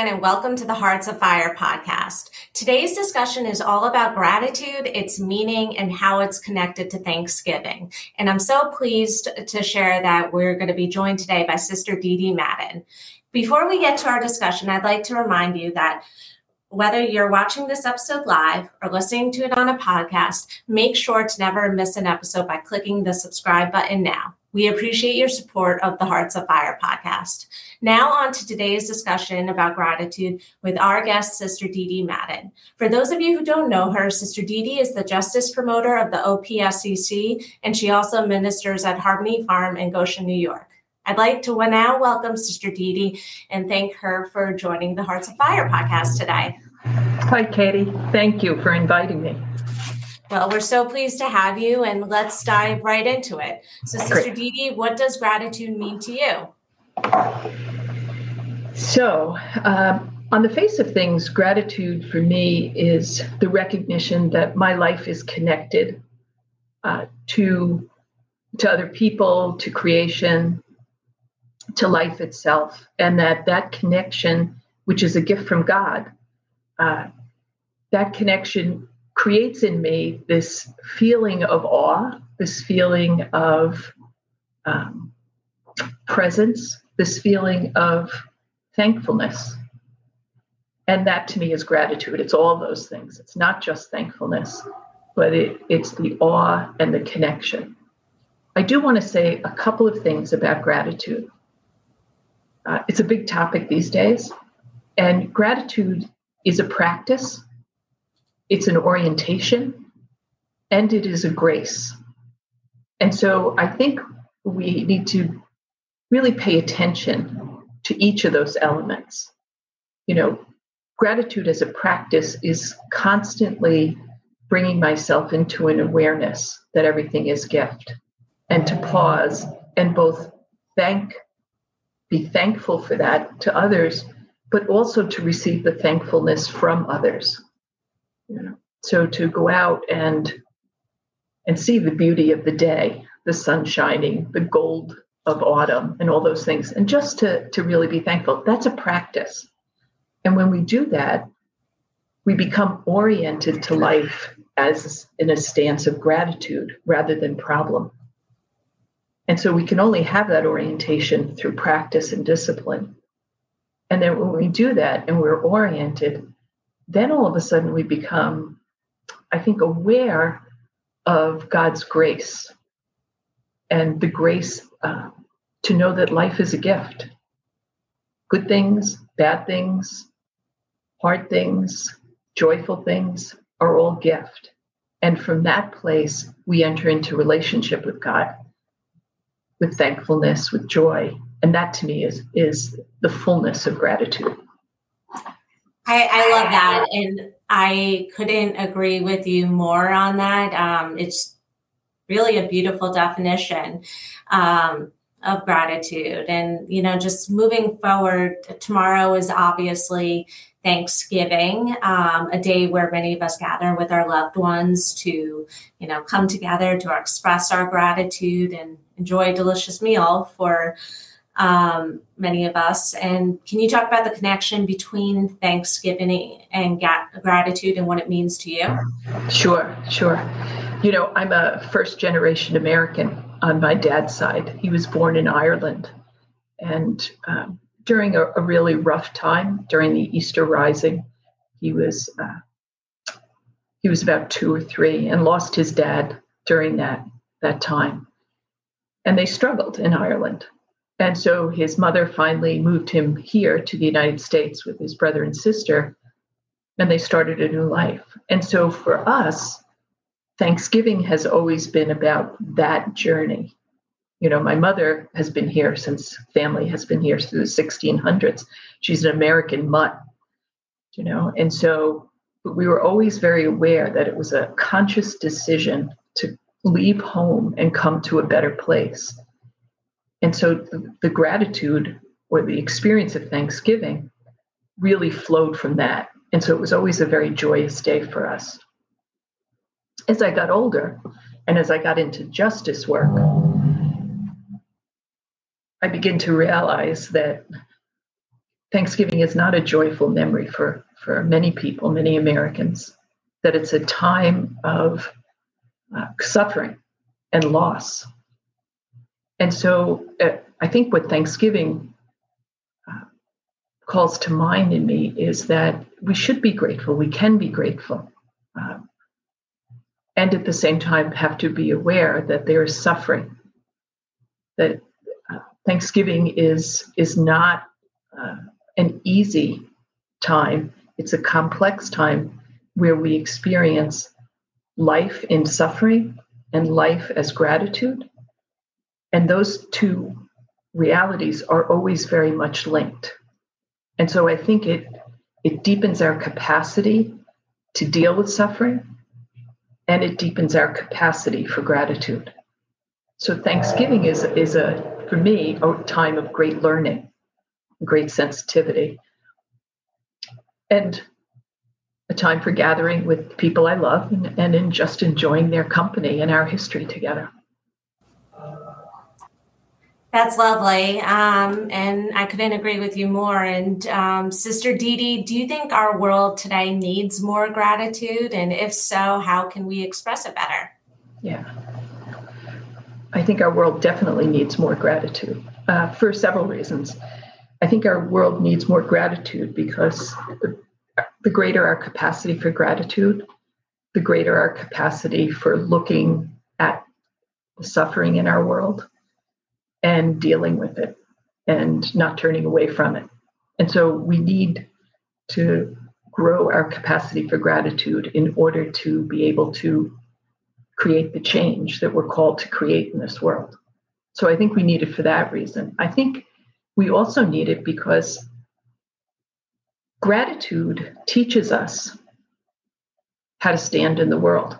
Mann, 0.00 0.14
and 0.14 0.22
welcome 0.22 0.56
to 0.56 0.64
the 0.64 0.72
Hearts 0.72 1.08
of 1.08 1.18
Fire 1.18 1.54
podcast. 1.54 2.30
Today's 2.54 2.96
discussion 2.96 3.44
is 3.44 3.60
all 3.60 3.84
about 3.84 4.14
gratitude, 4.14 4.86
its 4.86 5.20
meaning, 5.20 5.76
and 5.76 5.92
how 5.92 6.20
it's 6.20 6.38
connected 6.38 6.88
to 6.88 6.98
Thanksgiving. 6.98 7.92
And 8.16 8.30
I'm 8.30 8.38
so 8.38 8.70
pleased 8.70 9.28
to 9.46 9.62
share 9.62 10.00
that 10.00 10.32
we're 10.32 10.54
going 10.54 10.68
to 10.68 10.74
be 10.74 10.86
joined 10.86 11.18
today 11.18 11.44
by 11.46 11.56
Sister 11.56 12.00
Dee 12.00 12.16
Dee 12.16 12.32
Madden. 12.32 12.82
Before 13.30 13.68
we 13.68 13.78
get 13.78 13.98
to 13.98 14.08
our 14.08 14.22
discussion, 14.22 14.70
I'd 14.70 14.84
like 14.84 15.02
to 15.02 15.16
remind 15.16 15.58
you 15.58 15.74
that 15.74 16.02
whether 16.70 17.02
you're 17.02 17.30
watching 17.30 17.66
this 17.66 17.84
episode 17.84 18.24
live 18.24 18.70
or 18.82 18.90
listening 18.90 19.32
to 19.32 19.44
it 19.44 19.58
on 19.58 19.68
a 19.68 19.76
podcast, 19.76 20.46
make 20.66 20.96
sure 20.96 21.28
to 21.28 21.38
never 21.38 21.70
miss 21.72 21.98
an 21.98 22.06
episode 22.06 22.48
by 22.48 22.56
clicking 22.56 23.04
the 23.04 23.12
subscribe 23.12 23.70
button 23.70 24.02
now. 24.02 24.34
We 24.52 24.66
appreciate 24.66 25.14
your 25.14 25.28
support 25.28 25.80
of 25.82 25.98
the 25.98 26.04
Hearts 26.04 26.34
of 26.34 26.46
Fire 26.48 26.76
podcast. 26.82 27.46
Now, 27.80 28.10
on 28.10 28.32
to 28.32 28.46
today's 28.46 28.88
discussion 28.88 29.48
about 29.48 29.76
gratitude 29.76 30.42
with 30.62 30.76
our 30.80 31.04
guest, 31.04 31.38
Sister 31.38 31.68
Dee 31.68 31.86
Dee 31.86 32.02
Madden. 32.02 32.50
For 32.76 32.88
those 32.88 33.12
of 33.12 33.20
you 33.20 33.38
who 33.38 33.44
don't 33.44 33.68
know 33.68 33.92
her, 33.92 34.10
Sister 34.10 34.42
Dee 34.42 34.64
Dee 34.64 34.80
is 34.80 34.92
the 34.92 35.04
justice 35.04 35.52
promoter 35.52 35.96
of 35.96 36.10
the 36.10 36.16
OPSCC, 36.16 37.44
and 37.62 37.76
she 37.76 37.90
also 37.90 38.26
ministers 38.26 38.84
at 38.84 38.98
Harmony 38.98 39.44
Farm 39.46 39.76
in 39.76 39.90
Goshen, 39.90 40.26
New 40.26 40.34
York. 40.34 40.68
I'd 41.06 41.16
like 41.16 41.42
to 41.42 41.56
now 41.56 42.00
welcome 42.00 42.36
Sister 42.36 42.72
Dee 42.72 42.92
Dee 42.92 43.20
and 43.50 43.68
thank 43.68 43.94
her 43.94 44.30
for 44.32 44.52
joining 44.52 44.96
the 44.96 45.04
Hearts 45.04 45.28
of 45.28 45.36
Fire 45.36 45.68
podcast 45.68 46.18
today. 46.18 46.58
Hi, 46.84 47.44
Katie. 47.44 47.92
Thank 48.10 48.42
you 48.42 48.60
for 48.62 48.74
inviting 48.74 49.22
me. 49.22 49.40
Well, 50.30 50.48
we're 50.48 50.60
so 50.60 50.84
pleased 50.84 51.18
to 51.18 51.28
have 51.28 51.58
you, 51.58 51.82
and 51.82 52.08
let's 52.08 52.44
dive 52.44 52.84
right 52.84 53.04
into 53.04 53.38
it. 53.38 53.64
So, 53.86 53.98
Sister 53.98 54.32
Dee 54.32 54.52
Dee, 54.52 54.70
what 54.70 54.96
does 54.96 55.16
gratitude 55.16 55.76
mean 55.76 55.98
to 56.00 56.12
you? 56.12 56.48
So, 58.74 59.36
um, 59.64 60.24
on 60.30 60.42
the 60.42 60.48
face 60.48 60.78
of 60.78 60.92
things, 60.92 61.28
gratitude 61.28 62.08
for 62.08 62.22
me 62.22 62.72
is 62.76 63.24
the 63.40 63.48
recognition 63.48 64.30
that 64.30 64.54
my 64.54 64.74
life 64.74 65.08
is 65.08 65.24
connected 65.24 66.00
uh, 66.84 67.06
to 67.28 67.90
to 68.58 68.70
other 68.70 68.86
people, 68.86 69.54
to 69.54 69.70
creation, 69.70 70.62
to 71.76 71.88
life 71.88 72.20
itself, 72.20 72.86
and 73.00 73.18
that 73.18 73.46
that 73.46 73.72
connection, 73.72 74.60
which 74.84 75.02
is 75.02 75.16
a 75.16 75.20
gift 75.20 75.48
from 75.48 75.62
God, 75.62 76.12
uh, 76.78 77.08
that 77.90 78.12
connection 78.12 78.88
creates 79.20 79.62
in 79.62 79.82
me 79.82 80.18
this 80.28 80.72
feeling 80.96 81.44
of 81.44 81.62
awe, 81.66 82.10
this 82.38 82.62
feeling 82.62 83.20
of 83.34 83.92
um, 84.64 85.12
presence, 86.06 86.80
this 86.96 87.20
feeling 87.20 87.70
of 87.76 88.10
thankfulness. 88.74 89.56
And 90.88 91.06
that 91.06 91.28
to 91.28 91.38
me 91.38 91.52
is 91.52 91.64
gratitude. 91.64 92.18
It's 92.18 92.32
all 92.32 92.56
those 92.56 92.88
things. 92.88 93.20
It's 93.20 93.36
not 93.36 93.60
just 93.60 93.90
thankfulness, 93.90 94.66
but 95.14 95.34
it, 95.34 95.60
it's 95.68 95.90
the 95.90 96.16
awe 96.20 96.72
and 96.80 96.94
the 96.94 97.00
connection. 97.00 97.76
I 98.56 98.62
do 98.62 98.80
want 98.80 98.96
to 98.96 99.06
say 99.06 99.42
a 99.44 99.50
couple 99.50 99.86
of 99.86 100.02
things 100.02 100.32
about 100.32 100.62
gratitude. 100.62 101.28
Uh, 102.64 102.78
it's 102.88 103.00
a 103.00 103.04
big 103.04 103.26
topic 103.26 103.68
these 103.68 103.90
days, 103.90 104.32
and 104.96 105.30
gratitude 105.30 106.08
is 106.46 106.58
a 106.58 106.64
practice 106.64 107.44
it's 108.50 108.66
an 108.66 108.76
orientation, 108.76 109.86
and 110.70 110.92
it 110.92 111.06
is 111.06 111.24
a 111.24 111.30
grace. 111.30 111.94
And 112.98 113.14
so 113.14 113.54
I 113.56 113.68
think 113.68 114.00
we 114.44 114.84
need 114.84 115.06
to 115.08 115.42
really 116.10 116.32
pay 116.32 116.58
attention 116.58 117.62
to 117.84 118.02
each 118.02 118.24
of 118.24 118.32
those 118.32 118.56
elements. 118.60 119.32
You 120.06 120.16
know, 120.16 120.46
gratitude 120.98 121.48
as 121.48 121.62
a 121.62 121.66
practice 121.66 122.36
is 122.42 122.74
constantly 122.92 123.96
bringing 124.48 124.80
myself 124.80 125.32
into 125.32 125.68
an 125.68 125.78
awareness 125.78 126.60
that 126.74 126.84
everything 126.84 127.28
is 127.28 127.44
gift 127.44 127.94
and 128.48 128.66
to 128.66 128.76
pause 128.76 129.46
and 129.76 129.94
both 129.94 130.30
thank 130.76 131.14
be 132.10 132.26
thankful 132.26 132.82
for 132.82 132.96
that 132.96 133.40
to 133.40 133.56
others 133.56 134.04
but 134.50 134.66
also 134.66 135.06
to 135.06 135.22
receive 135.22 135.62
the 135.62 135.74
thankfulness 135.74 136.48
from 136.48 136.84
others 136.90 137.40
you 138.30 138.42
know, 138.42 138.56
so 138.82 139.06
to 139.06 139.28
go 139.28 139.48
out 139.48 139.82
and 139.90 140.32
and 141.46 141.58
see 141.58 141.78
the 141.78 141.90
beauty 141.90 142.32
of 142.32 142.44
the 142.44 142.52
day, 142.52 143.04
the 143.24 143.32
sun 143.32 143.64
shining, 143.64 144.28
the 144.30 144.40
gold 144.40 144.96
of 145.26 145.42
autumn, 145.42 145.96
and 145.98 146.08
all 146.08 146.20
those 146.20 146.44
things, 146.44 146.72
and 146.72 146.88
just 146.88 147.18
to 147.18 147.48
to 147.50 147.62
really 147.62 147.88
be 147.88 148.00
thankful. 148.00 148.42
That's 148.46 148.66
a 148.66 148.70
practice. 148.70 149.48
And 150.24 150.36
when 150.36 150.50
we 150.50 150.60
do 150.60 150.86
that, 150.86 151.28
we 152.24 152.34
become 152.34 152.82
oriented 152.86 153.62
to 153.64 153.74
life 153.74 154.34
as 154.56 155.06
in 155.18 155.30
a 155.30 155.36
stance 155.36 155.86
of 155.86 156.00
gratitude 156.00 156.76
rather 156.84 157.18
than 157.18 157.36
problem. 157.36 157.90
And 159.26 159.40
so 159.40 159.52
we 159.52 159.64
can 159.64 159.80
only 159.80 160.02
have 160.02 160.28
that 160.28 160.44
orientation 160.44 161.36
through 161.36 161.54
practice 161.54 162.12
and 162.12 162.26
discipline. 162.26 162.96
And 163.88 164.02
then 164.02 164.18
when 164.18 164.32
we 164.32 164.48
do 164.48 164.74
that 164.74 165.08
and 165.08 165.20
we're 165.20 165.40
oriented, 165.40 166.30
then 166.92 167.12
all 167.12 167.26
of 167.26 167.36
a 167.36 167.40
sudden 167.40 167.72
we 167.72 167.82
become, 167.82 168.60
I 169.32 169.38
think, 169.38 169.60
aware 169.60 170.42
of 171.06 171.48
God's 171.48 171.84
grace 171.84 172.52
and 173.70 174.00
the 174.00 174.08
grace 174.08 174.66
uh, 174.82 175.10
to 175.64 175.74
know 175.74 175.94
that 175.94 176.12
life 176.12 176.40
is 176.40 176.52
a 176.52 176.58
gift. 176.58 177.08
Good 178.28 178.48
things, 178.48 178.98
bad 179.16 179.46
things, 179.46 180.08
hard 181.00 181.30
things, 181.30 181.96
joyful 182.36 182.82
things 182.82 183.34
are 183.60 183.78
all 183.78 183.96
gift. 183.96 184.50
And 185.02 185.20
from 185.20 185.44
that 185.44 185.72
place, 185.72 186.28
we 186.46 186.62
enter 186.62 186.88
into 186.88 187.16
relationship 187.16 187.86
with 187.86 188.00
God 188.00 188.34
with 189.60 189.76
thankfulness, 189.76 190.50
with 190.50 190.68
joy. 190.68 191.12
And 191.42 191.54
that 191.54 191.74
to 191.74 191.86
me 191.86 192.04
is, 192.04 192.22
is 192.34 192.78
the 193.02 193.08
fullness 193.08 193.66
of 193.66 193.78
gratitude. 193.78 194.36
I, 195.86 196.08
I 196.10 196.30
love 196.30 196.50
that. 196.50 196.86
And 196.92 197.32
I 197.48 198.08
couldn't 198.14 198.56
agree 198.56 199.00
with 199.00 199.26
you 199.26 199.46
more 199.46 199.88
on 199.88 200.18
that. 200.18 200.54
Um, 200.54 200.98
it's 200.98 201.36
really 202.08 202.38
a 202.38 202.48
beautiful 202.48 202.92
definition 202.92 203.82
um, 204.30 204.92
of 205.22 205.44
gratitude. 205.44 206.26
And, 206.28 206.72
you 206.72 206.82
know, 206.82 206.98
just 206.98 207.30
moving 207.30 207.78
forward, 207.78 208.36
tomorrow 208.60 209.14
is 209.14 209.30
obviously 209.30 210.26
Thanksgiving, 210.62 211.74
um, 211.82 212.30
a 212.32 212.38
day 212.38 212.66
where 212.66 212.90
many 212.90 213.14
of 213.14 213.22
us 213.22 213.38
gather 213.38 213.74
with 213.74 213.90
our 213.90 214.06
loved 214.08 214.36
ones 214.36 214.92
to, 214.94 215.46
you 215.78 215.88
know, 215.88 216.02
come 216.02 216.28
together 216.28 216.78
to 216.78 216.96
express 216.96 217.50
our 217.50 217.66
gratitude 217.66 218.52
and 218.52 218.76
enjoy 218.98 219.30
a 219.30 219.34
delicious 219.34 219.80
meal 219.80 220.30
for 220.36 220.76
um, 221.36 222.00
many 222.16 222.44
of 222.46 222.56
us. 222.56 222.94
And 222.94 223.44
can 223.46 223.60
you 223.60 223.68
talk 223.68 223.88
about 223.88 224.04
the 224.04 224.10
connection 224.10 224.66
between 224.66 225.28
Thanksgiving 225.36 226.42
and 226.52 226.82
gratitude 227.22 227.76
and 227.76 227.86
what 227.86 227.98
it 227.98 228.08
means 228.08 228.36
to 228.38 228.50
you? 228.50 228.78
Sure, 229.30 229.76
sure. 229.88 230.16
You 230.82 230.92
know, 230.92 231.12
I'm 231.14 231.32
a 231.32 231.66
first 231.72 231.98
generation 231.98 232.56
American 232.56 233.22
on 233.42 233.60
my 233.60 233.74
dad's 233.74 234.14
side. 234.14 234.58
He 234.60 234.70
was 234.70 234.86
born 234.86 235.16
in 235.16 235.28
Ireland. 235.28 235.90
And 236.58 237.10
um, 237.26 237.58
during 237.84 238.16
a, 238.16 238.26
a, 238.36 238.40
really 238.40 238.74
rough 238.74 239.14
time, 239.14 239.66
during 239.70 239.94
the 239.94 240.14
Easter 240.16 240.44
Rising, 240.44 241.04
he 241.60 241.72
was 241.72 242.08
uh, 242.22 243.14
he 243.80 243.88
was 243.88 244.02
about 244.02 244.30
two 244.30 244.52
or 244.52 244.60
three 244.60 245.08
and 245.08 245.24
lost 245.24 245.54
his 245.54 245.72
dad 245.72 246.18
during 246.46 246.76
that 246.76 247.04
that 247.40 247.60
time. 247.60 248.06
And 249.06 249.16
they 249.16 249.26
struggled 249.26 249.78
in 249.78 249.94
Ireland. 249.94 250.44
And 251.00 251.16
so 251.16 251.48
his 251.48 251.78
mother 251.78 252.06
finally 252.06 252.60
moved 252.60 252.90
him 252.90 253.16
here 253.16 253.58
to 253.58 253.78
the 253.78 253.86
United 253.86 254.20
States 254.20 254.66
with 254.66 254.78
his 254.78 254.94
brother 254.94 255.24
and 255.24 255.34
sister, 255.34 255.96
and 256.78 256.90
they 256.90 256.98
started 256.98 257.40
a 257.40 257.48
new 257.48 257.64
life. 257.64 258.04
And 258.28 258.44
so 258.44 258.70
for 258.70 259.08
us, 259.08 259.64
Thanksgiving 260.38 261.00
has 261.04 261.24
always 261.24 261.66
been 261.66 261.90
about 261.90 262.36
that 262.54 262.92
journey. 262.92 263.56
You 264.20 264.28
know, 264.28 264.42
my 264.42 264.54
mother 264.54 265.08
has 265.14 265.30
been 265.30 265.48
here 265.48 265.74
since 265.74 266.18
family 266.34 266.68
has 266.68 266.84
been 266.84 267.00
here 267.00 267.18
through 267.18 267.40
the 267.40 267.44
1600s. 267.46 268.44
She's 268.80 269.04
an 269.04 269.12
American 269.12 269.70
mutt, 269.70 269.98
you 270.96 271.04
know, 271.04 271.32
and 271.34 271.52
so 271.52 272.10
we 272.44 272.66
were 272.66 272.82
always 272.82 273.16
very 273.16 273.46
aware 273.46 273.90
that 273.90 274.06
it 274.06 274.16
was 274.16 274.34
a 274.34 274.52
conscious 274.58 275.16
decision 275.16 275.94
to 276.16 276.38
leave 276.64 277.00
home 277.00 277.54
and 277.56 277.74
come 277.74 278.02
to 278.02 278.18
a 278.18 278.26
better 278.26 278.50
place 278.50 279.18
and 280.22 280.34
so 280.34 280.54
the, 280.54 280.94
the 281.02 281.10
gratitude 281.10 281.98
or 282.28 282.42
the 282.42 282.58
experience 282.58 283.16
of 283.16 283.28
Thanksgiving 283.28 284.10
really 284.78 285.10
flowed 285.10 285.58
from 285.58 285.76
that. 285.76 286.08
And 286.32 286.42
so 286.42 286.54
it 286.54 286.60
was 286.60 286.72
always 286.72 287.00
a 287.00 287.06
very 287.06 287.30
joyous 287.30 287.80
day 287.80 288.02
for 288.02 288.26
us. 288.26 288.58
As 290.08 290.22
I 290.22 290.30
got 290.30 290.50
older 290.50 291.00
and 291.46 291.58
as 291.58 291.70
I 291.70 291.78
got 291.78 291.98
into 291.98 292.24
justice 292.24 292.86
work, 292.86 293.10
I 295.82 295.88
began 295.88 296.18
to 296.18 296.36
realize 296.36 297.08
that 297.10 297.46
Thanksgiving 298.72 299.20
is 299.20 299.34
not 299.34 299.54
a 299.54 299.60
joyful 299.60 300.08
memory 300.08 300.46
for, 300.46 300.84
for 300.98 301.24
many 301.24 301.50
people, 301.50 301.90
many 301.90 302.16
Americans, 302.16 302.96
that 303.42 303.56
it's 303.56 303.72
a 303.72 303.80
time 303.80 304.56
of 304.62 305.10
uh, 305.96 306.06
suffering 306.20 306.76
and 307.32 307.44
loss. 307.44 308.06
And 309.40 309.52
so 309.52 310.06
uh, 310.22 310.36
I 310.60 310.68
think 310.68 310.92
what 310.92 311.08
Thanksgiving 311.08 311.92
uh, 312.86 313.04
calls 313.86 314.18
to 314.20 314.32
mind 314.32 314.72
in 314.74 314.84
me 314.84 315.14
is 315.16 315.46
that 315.46 315.84
we 316.02 316.14
should 316.14 316.42
be 316.42 316.52
grateful, 316.52 316.94
we 316.94 317.08
can 317.08 317.38
be 317.38 317.48
grateful. 317.48 318.12
Uh, 318.60 318.78
and 320.16 320.34
at 320.34 320.44
the 320.44 320.52
same 320.52 320.78
time, 320.78 321.10
have 321.12 321.38
to 321.38 321.48
be 321.48 321.70
aware 321.70 322.20
that 322.28 322.44
there 322.44 322.62
is 322.62 322.78
suffering, 322.78 323.34
that 324.58 324.82
uh, 325.32 325.38
Thanksgiving 325.66 326.26
is, 326.28 326.84
is 326.98 327.16
not 327.16 327.62
uh, 328.20 328.36
an 328.76 329.00
easy 329.04 329.66
time, 330.20 330.74
it's 330.98 331.14
a 331.14 331.18
complex 331.18 331.88
time 331.88 332.38
where 332.74 332.96
we 332.96 333.14
experience 333.14 334.10
life 334.76 335.24
in 335.24 335.46
suffering 335.46 336.18
and 336.52 336.68
life 336.68 337.10
as 337.16 337.32
gratitude. 337.32 338.09
And 339.12 339.28
those 339.28 339.66
two 339.68 340.16
realities 340.74 341.42
are 341.42 341.68
always 341.68 342.06
very 342.06 342.30
much 342.30 342.66
linked. 342.66 343.12
And 343.98 344.10
so 344.10 344.28
I 344.28 344.36
think 344.36 344.66
it 344.66 344.86
it 345.42 345.64
deepens 345.64 346.02
our 346.02 346.16
capacity 346.16 347.14
to 347.74 347.86
deal 347.86 348.14
with 348.14 348.30
suffering 348.30 348.86
and 349.88 350.04
it 350.04 350.18
deepens 350.18 350.54
our 350.54 350.72
capacity 350.72 351.46
for 351.46 351.62
gratitude. 351.62 352.32
So 353.16 353.36
Thanksgiving 353.36 354.04
is 354.04 354.24
is 354.24 354.54
a 354.54 355.06
for 355.08 355.16
me 355.16 355.58
a 355.60 355.74
time 355.84 356.16
of 356.16 356.32
great 356.32 356.62
learning, 356.62 357.10
great 357.84 358.10
sensitivity. 358.10 358.98
And 360.70 361.02
a 362.08 362.14
time 362.14 362.40
for 362.40 362.50
gathering 362.52 363.06
with 363.06 363.36
people 363.36 363.66
I 363.66 363.74
love 363.74 364.12
and, 364.12 364.38
and 364.38 364.54
in 364.54 364.70
just 364.70 365.02
enjoying 365.02 365.50
their 365.50 365.64
company 365.64 366.20
and 366.20 366.30
our 366.30 366.44
history 366.44 366.84
together. 366.84 367.30
That's 370.12 370.36
lovely. 370.36 371.00
Um, 371.00 371.68
and 371.70 372.10
I 372.16 372.26
couldn't 372.26 372.52
agree 372.52 372.80
with 372.80 372.96
you 372.96 373.06
more. 373.06 373.44
And 373.44 373.86
um, 373.86 374.32
Sister 374.32 374.76
Dee 374.76 374.96
Dee, 374.96 375.22
do 375.22 375.38
you 375.38 375.46
think 375.46 375.72
our 375.72 375.98
world 375.98 376.36
today 376.36 376.74
needs 376.74 377.22
more 377.22 377.48
gratitude? 377.48 378.34
And 378.34 378.52
if 378.52 378.74
so, 378.74 379.20
how 379.20 379.48
can 379.48 379.66
we 379.66 379.82
express 379.82 380.26
it 380.26 380.34
better? 380.34 380.72
Yeah. 381.22 381.44
I 383.12 383.22
think 383.22 383.40
our 383.40 383.52
world 383.52 383.82
definitely 383.82 384.26
needs 384.26 384.58
more 384.58 384.74
gratitude 384.74 385.44
uh, 385.68 385.90
for 385.92 386.12
several 386.12 386.46
reasons. 386.46 386.96
I 387.62 387.68
think 387.68 387.86
our 387.86 388.08
world 388.08 388.42
needs 388.42 388.68
more 388.68 388.82
gratitude 388.82 389.54
because 389.54 390.12
the, 390.40 390.58
the 391.22 391.30
greater 391.30 391.64
our 391.64 391.76
capacity 391.76 392.36
for 392.36 392.50
gratitude, 392.50 393.26
the 393.94 394.00
greater 394.00 394.36
our 394.36 394.48
capacity 394.48 395.30
for 395.30 395.56
looking 395.56 396.30
at 396.58 396.84
the 397.58 397.64
suffering 397.64 398.16
in 398.16 398.26
our 398.26 398.44
world 398.44 398.88
and 399.82 400.20
dealing 400.20 400.56
with 400.56 400.78
it 400.78 400.96
and 401.46 401.94
not 401.94 402.18
turning 402.18 402.44
away 402.44 402.66
from 402.68 402.96
it. 402.96 403.08
And 403.58 403.70
so 403.70 403.90
we 403.94 404.18
need 404.18 404.68
to 405.32 405.76
grow 406.10 406.50
our 406.50 406.64
capacity 406.64 407.28
for 407.28 407.38
gratitude 407.38 408.10
in 408.14 408.34
order 408.36 408.70
to 408.70 409.02
be 409.04 409.24
able 409.26 409.52
to 409.52 409.96
create 410.76 411.12
the 411.12 411.20
change 411.20 411.80
that 411.80 411.92
we're 411.92 412.08
called 412.08 412.38
to 412.38 412.48
create 412.48 412.92
in 412.92 413.00
this 413.00 413.20
world. 413.20 413.56
So 414.14 414.28
I 414.28 414.36
think 414.36 414.54
we 414.54 414.62
need 414.62 414.82
it 414.82 414.94
for 414.94 415.02
that 415.02 415.32
reason. 415.32 415.74
I 415.78 415.88
think 415.88 416.24
we 416.76 416.90
also 416.90 417.24
need 417.24 417.48
it 417.48 417.64
because 417.64 418.24
gratitude 420.00 420.96
teaches 421.06 421.52
us 421.52 421.96
how 423.38 423.52
to 423.52 423.58
stand 423.58 423.98
in 423.98 424.10
the 424.10 424.18
world 424.18 424.58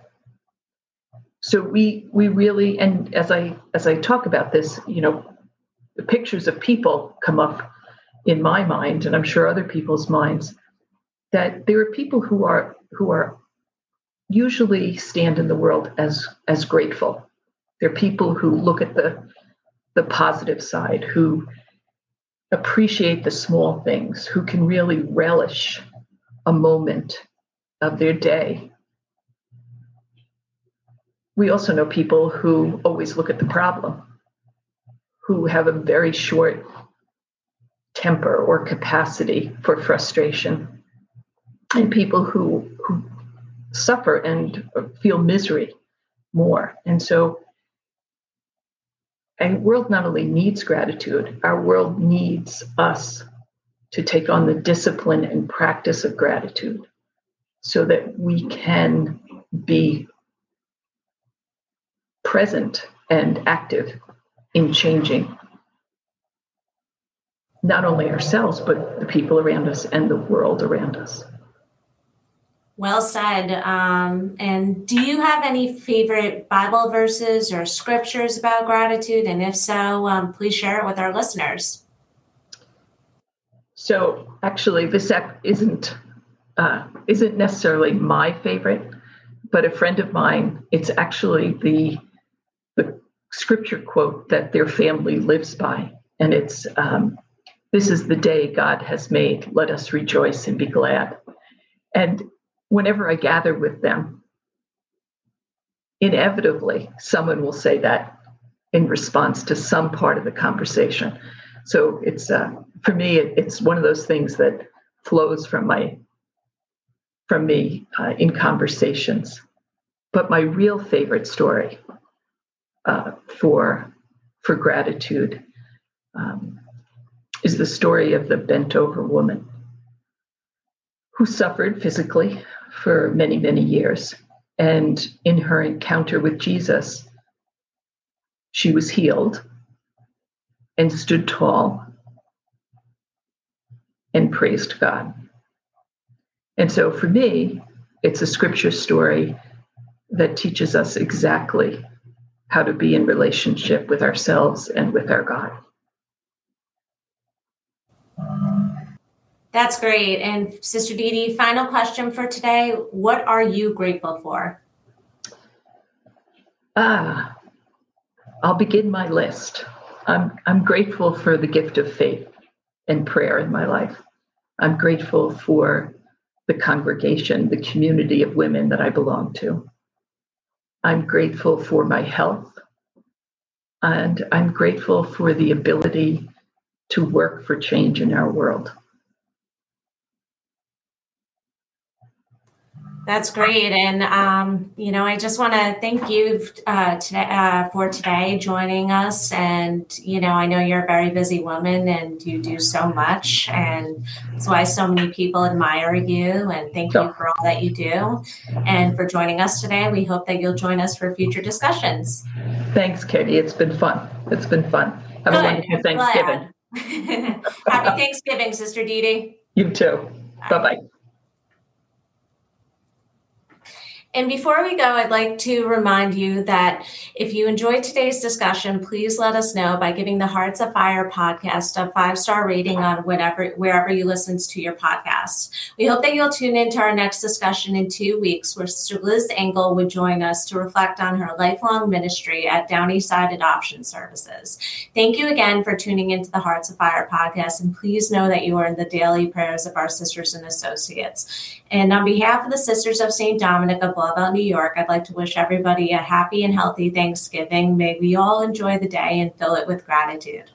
so 1.40 1.62
we 1.62 2.06
we 2.12 2.28
really 2.28 2.78
and 2.78 3.14
as 3.14 3.31
i 3.31 3.54
as 3.75 3.87
i 3.87 3.94
talk 3.96 4.26
about 4.26 4.52
this 4.52 4.81
you 4.87 5.00
know 5.00 5.25
the 5.96 6.02
pictures 6.02 6.46
of 6.48 6.60
people 6.60 7.16
come 7.25 7.40
up 7.40 7.70
in 8.26 8.42
my 8.42 8.64
mind 8.64 9.06
and 9.06 9.16
i'm 9.16 9.25
sure 9.25 9.46
other 9.46 9.64
people's 9.64 10.08
minds 10.08 10.54
that 11.32 11.66
there 11.66 11.78
are 11.81 11.92
people 11.92 12.20
who 12.20 12.44
are 12.44 12.76
who 12.92 13.10
are 13.10 13.38
usually 14.31 14.96
stand 14.96 15.38
in 15.38 15.48
the 15.48 15.56
world 15.56 15.90
as 15.98 16.26
as 16.48 16.64
grateful. 16.64 17.28
They're 17.81 17.90
people 17.90 18.32
who 18.34 18.54
look 18.54 18.81
at 18.81 18.94
the 18.94 19.22
the 19.94 20.04
positive 20.04 20.62
side 20.62 21.02
who 21.04 21.46
appreciate 22.52 23.25
the 23.25 23.31
small 23.31 23.81
things 23.82 24.26
who 24.26 24.44
can 24.44 24.64
really 24.64 25.00
relish 25.00 25.81
a 26.46 26.52
moment 26.52 27.26
of 27.81 27.98
their 27.98 28.12
day 28.12 28.70
we 31.40 31.48
also 31.48 31.72
know 31.72 31.87
people 31.87 32.28
who 32.28 32.82
always 32.84 33.16
look 33.16 33.31
at 33.31 33.38
the 33.38 33.46
problem, 33.46 34.02
who 35.26 35.46
have 35.46 35.69
a 35.69 35.72
very 35.72 36.12
short 36.12 36.66
temper 37.94 38.37
or 38.37 38.66
capacity 38.66 39.50
for 39.62 39.82
frustration, 39.82 40.84
and 41.75 41.90
people 41.90 42.25
who, 42.25 42.70
who 42.84 43.02
suffer 43.72 44.19
and 44.19 44.69
feel 45.00 45.16
misery 45.16 45.72
more. 46.34 46.75
And 46.84 47.02
so, 47.02 47.40
our 49.40 49.54
world 49.54 49.88
not 49.88 50.04
only 50.04 50.26
needs 50.26 50.62
gratitude, 50.62 51.40
our 51.43 51.58
world 51.58 51.98
needs 51.98 52.62
us 52.76 53.25
to 53.93 54.02
take 54.02 54.28
on 54.28 54.44
the 54.44 54.54
discipline 54.54 55.25
and 55.25 55.48
practice 55.48 56.04
of 56.04 56.19
gratitude 56.19 56.82
so 57.62 57.86
that 57.86 58.19
we 58.19 58.46
can 58.48 59.19
be 59.64 60.06
present 62.31 62.87
and 63.11 63.43
active 63.47 64.00
in 64.55 64.73
changing 64.73 65.37
not 67.65 67.85
only 67.85 68.09
ourselves, 68.09 68.61
but 68.61 69.00
the 69.00 69.05
people 69.05 69.41
around 69.41 69.69
us 69.69 69.85
and 69.85 70.09
the 70.09 70.17
world 70.17 70.62
around 70.62 70.97
us. 70.97 71.25
Well 72.77 73.03
said. 73.03 73.51
Um, 73.51 74.37
and 74.39 74.87
do 74.87 75.01
you 75.01 75.20
have 75.20 75.44
any 75.44 75.79
favorite 75.81 76.49
Bible 76.49 76.89
verses 76.89 77.53
or 77.53 77.67
scriptures 77.67 78.39
about 78.39 78.65
gratitude? 78.65 79.27
And 79.27 79.43
if 79.43 79.56
so, 79.56 80.06
um, 80.06 80.32
please 80.32 80.55
share 80.55 80.79
it 80.79 80.87
with 80.87 81.01
our 81.01 81.13
listeners. 81.13 81.82
So, 83.75 84.39
actually, 84.44 84.87
this 84.87 85.10
isn't 85.43 85.96
uh, 86.56 86.87
isn't 87.08 87.37
necessarily 87.37 87.93
my 87.93 88.32
favorite, 88.41 88.82
but 89.51 89.65
a 89.65 89.70
friend 89.70 89.99
of 89.99 90.13
mine. 90.13 90.63
It's 90.70 90.91
actually 90.96 91.55
the 91.55 91.99
scripture 93.32 93.81
quote 93.81 94.29
that 94.29 94.53
their 94.53 94.67
family 94.67 95.20
lives 95.20 95.55
by. 95.55 95.93
And 96.19 96.34
it's, 96.34 96.67
um, 96.77 97.17
This 97.72 97.89
is 97.89 98.08
the 98.08 98.17
day 98.17 98.53
God 98.53 98.82
has 98.82 99.10
made. 99.10 99.48
Let 99.53 99.70
us 99.70 99.93
rejoice 99.93 100.48
and 100.48 100.58
be 100.58 100.67
glad. 100.67 101.17
And 101.94 102.22
whenever 102.69 103.08
I 103.08 103.15
gather 103.15 103.55
with 103.55 103.81
them, 103.82 104.22
inevitably 106.00 106.91
someone 106.98 107.43
will 107.43 107.53
say 107.53 107.79
that 107.79 108.19
in 108.72 108.89
response 108.89 109.43
to 109.44 109.55
some 109.56 109.91
part 109.91 110.19
of 110.19 110.24
the 110.24 110.32
conversation. 110.32 111.19
So 111.65 112.00
it's, 112.03 112.31
uh, 112.31 112.50
for 112.82 112.94
me, 112.94 113.19
it, 113.19 113.34
it's 113.36 113.60
one 113.60 113.77
of 113.77 113.82
those 113.82 114.06
things 114.06 114.36
that 114.36 114.69
flows 115.05 115.46
from 115.46 115.67
my 115.67 115.96
from 117.29 117.46
me 117.46 117.86
uh, 117.98 118.15
in 118.19 118.31
conversations. 118.31 119.41
But 120.12 120.31
my 120.31 120.41
real 120.41 120.82
favorite 120.82 121.29
story 121.29 121.79
uh, 122.84 123.13
for 123.39 123.94
for 124.43 124.55
gratitude 124.56 125.43
um, 126.19 126.58
is 127.44 127.58
the 127.58 127.67
story 127.67 128.15
of 128.15 128.29
the 128.29 128.37
bent 128.37 128.75
over 128.75 129.06
woman 129.06 129.46
who 131.15 131.27
suffered 131.27 131.82
physically 131.82 132.43
for 132.72 133.10
many 133.15 133.39
many 133.39 133.63
years. 133.63 134.15
And 134.58 135.06
in 135.25 135.39
her 135.39 135.63
encounter 135.63 136.20
with 136.20 136.39
jesus 136.39 137.06
she 138.53 138.72
was 138.72 138.91
healed 138.91 139.43
and 140.77 140.93
stood 140.93 141.29
tall 141.29 141.84
and 144.13 144.32
praised 144.32 144.81
god. 144.81 145.15
And 146.56 146.70
so 146.70 146.91
for 146.91 147.08
me 147.08 147.60
it's 148.03 148.22
a 148.22 148.27
scripture 148.27 148.70
story 148.70 149.37
that 150.10 150.37
teaches 150.37 150.75
us 150.75 150.96
exactly 150.96 151.84
how 152.50 152.64
to 152.64 152.72
be 152.72 152.96
in 152.96 153.06
relationship 153.06 153.88
with 153.88 154.02
ourselves 154.02 154.69
and 154.69 154.92
with 154.92 155.08
our 155.10 155.22
God. 155.22 155.52
That's 159.52 159.78
great. 159.78 160.20
And 160.20 160.58
Sister 160.60 160.96
Dee 160.96 161.10
Dee, 161.10 161.36
final 161.36 161.66
question 161.66 162.10
for 162.10 162.26
today. 162.26 162.72
What 162.90 163.26
are 163.26 163.42
you 163.42 163.72
grateful 163.72 164.20
for? 164.20 164.60
Ah, 166.74 167.36
I'll 168.42 168.54
begin 168.54 168.90
my 168.90 169.08
list. 169.08 169.64
I'm, 170.06 170.36
I'm 170.46 170.64
grateful 170.64 171.14
for 171.14 171.36
the 171.36 171.46
gift 171.46 171.78
of 171.78 171.92
faith 171.92 172.26
and 172.88 173.06
prayer 173.06 173.38
in 173.38 173.50
my 173.52 173.66
life. 173.66 173.96
I'm 174.58 174.76
grateful 174.76 175.30
for 175.30 175.94
the 176.48 176.54
congregation, 176.54 177.48
the 177.48 177.62
community 177.62 178.24
of 178.24 178.34
women 178.34 178.70
that 178.70 178.80
I 178.80 178.90
belong 178.90 179.34
to. 179.34 179.69
I'm 180.82 181.06
grateful 181.06 181.63
for 181.63 181.84
my 181.84 182.03
health. 182.03 182.58
And 183.82 184.25
I'm 184.32 184.53
grateful 184.53 185.05
for 185.05 185.34
the 185.34 185.53
ability 185.53 186.29
to 186.91 187.05
work 187.05 187.46
for 187.46 187.56
change 187.56 188.01
in 188.01 188.13
our 188.15 188.31
world. 188.31 188.72
That's 193.06 193.30
great. 193.30 193.72
And, 193.72 194.02
um, 194.02 194.70
you 194.76 194.92
know, 194.92 195.04
I 195.04 195.16
just 195.16 195.38
want 195.38 195.52
to 195.54 195.76
thank 195.80 196.10
you 196.10 196.46
uh, 196.66 196.96
today, 196.98 197.26
uh, 197.28 197.69
for 197.70 197.88
today 197.88 198.38
joining 198.38 198.90
us. 198.90 199.32
And, 199.32 199.86
you 199.98 200.20
know, 200.20 200.28
I 200.28 200.46
know 200.46 200.60
you're 200.60 200.84
a 200.84 200.86
very 200.86 201.10
busy 201.10 201.40
woman 201.40 201.88
and 201.88 202.22
you 202.22 202.42
do 202.42 202.60
so 202.60 202.92
much. 202.92 203.48
And 203.48 204.04
that's 204.32 204.46
why 204.46 204.64
so 204.64 204.86
many 204.86 205.08
people 205.08 205.44
admire 205.44 205.94
you. 205.94 206.50
And 206.50 206.72
thank 206.72 206.94
you 206.94 207.12
for 207.16 207.28
all 207.28 207.44
that 207.44 207.62
you 207.62 207.70
do. 207.70 208.22
And 208.66 208.94
for 208.94 209.06
joining 209.06 209.40
us 209.40 209.60
today, 209.60 209.90
we 209.90 210.04
hope 210.04 210.26
that 210.26 210.40
you'll 210.40 210.54
join 210.54 210.80
us 210.80 210.96
for 210.96 211.14
future 211.14 211.42
discussions. 211.42 212.24
Thanks, 212.74 213.04
Katie. 213.04 213.38
It's 213.38 213.54
been 213.54 213.76
fun. 213.76 214.08
It's 214.30 214.46
been 214.46 214.70
fun. 214.70 214.92
Have 215.24 215.32
Good. 215.32 215.34
a 215.34 215.42
wonderful 215.42 215.82
Thanksgiving. 215.82 216.48
Happy 217.66 218.00
Thanksgiving, 218.00 218.52
Sister 218.52 218.84
Dee 218.84 219.00
Dee. 219.00 219.36
You 219.54 219.70
too. 219.70 220.08
Bye 220.48 220.58
bye. 220.58 220.78
And 224.12 224.29
before 224.29 224.64
we 224.64 224.76
go, 224.76 224.82
I'd 224.82 225.08
like 225.08 225.38
to 225.38 225.69
remind 225.69 226.14
you 226.14 226.43
that 226.43 226.84
if 227.14 227.32
you 227.32 227.46
enjoyed 227.46 227.84
today's 227.84 228.19
discussion, 228.19 228.84
please 228.84 229.20
let 229.20 229.36
us 229.36 229.55
know 229.55 229.76
by 229.76 229.93
giving 229.93 230.19
the 230.19 230.26
Hearts 230.26 230.58
of 230.58 230.72
Fire 230.72 231.08
podcast 231.08 231.81
a 231.81 231.93
five 231.93 232.19
star 232.19 232.44
rating 232.44 232.79
on 232.79 233.05
whatever 233.05 233.50
wherever 233.50 233.88
you 233.88 234.05
listen 234.05 234.36
to 234.36 234.60
your 234.60 234.72
podcast. 234.72 235.50
We 235.79 235.86
hope 235.86 236.02
that 236.02 236.14
you'll 236.14 236.29
tune 236.29 236.56
into 236.56 236.81
our 236.81 236.93
next 236.93 237.20
discussion 237.20 237.76
in 237.76 237.88
two 237.88 238.19
weeks, 238.19 238.56
where 238.56 238.67
Sister 238.67 238.98
Liz 239.00 239.29
Engel 239.36 239.76
would 239.76 239.88
join 239.88 240.24
us 240.24 240.44
to 240.46 240.58
reflect 240.58 240.98
on 240.98 241.17
her 241.17 241.36
lifelong 241.38 241.88
ministry 241.88 242.48
at 242.48 242.69
Downside 242.69 243.32
Adoption 243.32 243.84
Services. 243.84 244.58
Thank 244.93 245.19
you 245.19 245.29
again 245.29 245.62
for 245.62 245.76
tuning 245.76 246.10
into 246.10 246.32
the 246.32 246.40
Hearts 246.40 246.69
of 246.69 246.76
Fire 246.76 247.08
podcast, 247.12 247.60
and 247.60 247.76
please 247.76 248.10
know 248.10 248.26
that 248.26 248.44
you 248.44 248.58
are 248.58 248.67
in 248.67 248.74
the 248.74 248.86
daily 248.86 249.29
prayers 249.29 249.67
of 249.67 249.76
our 249.76 249.88
sisters 249.88 250.34
and 250.34 250.44
associates. 250.44 251.59
And 251.70 251.93
on 251.93 252.05
behalf 252.05 252.44
of 252.44 252.50
the 252.50 252.58
Sisters 252.58 253.00
of 253.00 253.12
St. 253.12 253.39
Dominic 253.39 253.82
of 253.82 253.94
Blauvelt, 253.94 254.32
New 254.32 254.43
York, 254.43 254.72
I'd 254.77 254.89
like 254.89 255.05
to 255.05 255.12
wish 255.12 255.36
everybody 255.36 255.93
a 255.93 255.98
happy 255.98 256.43
and 256.44 256.53
healthy 256.53 256.91
Thanksgiving. 256.91 257.77
May 257.77 257.96
we 258.00 258.17
all 258.17 258.43
enjoy 258.43 258.79
the 258.79 258.89
day 258.89 259.20
and 259.20 259.32
fill 259.36 259.55
it 259.55 259.69
with 259.69 259.86
gratitude. 259.86 260.50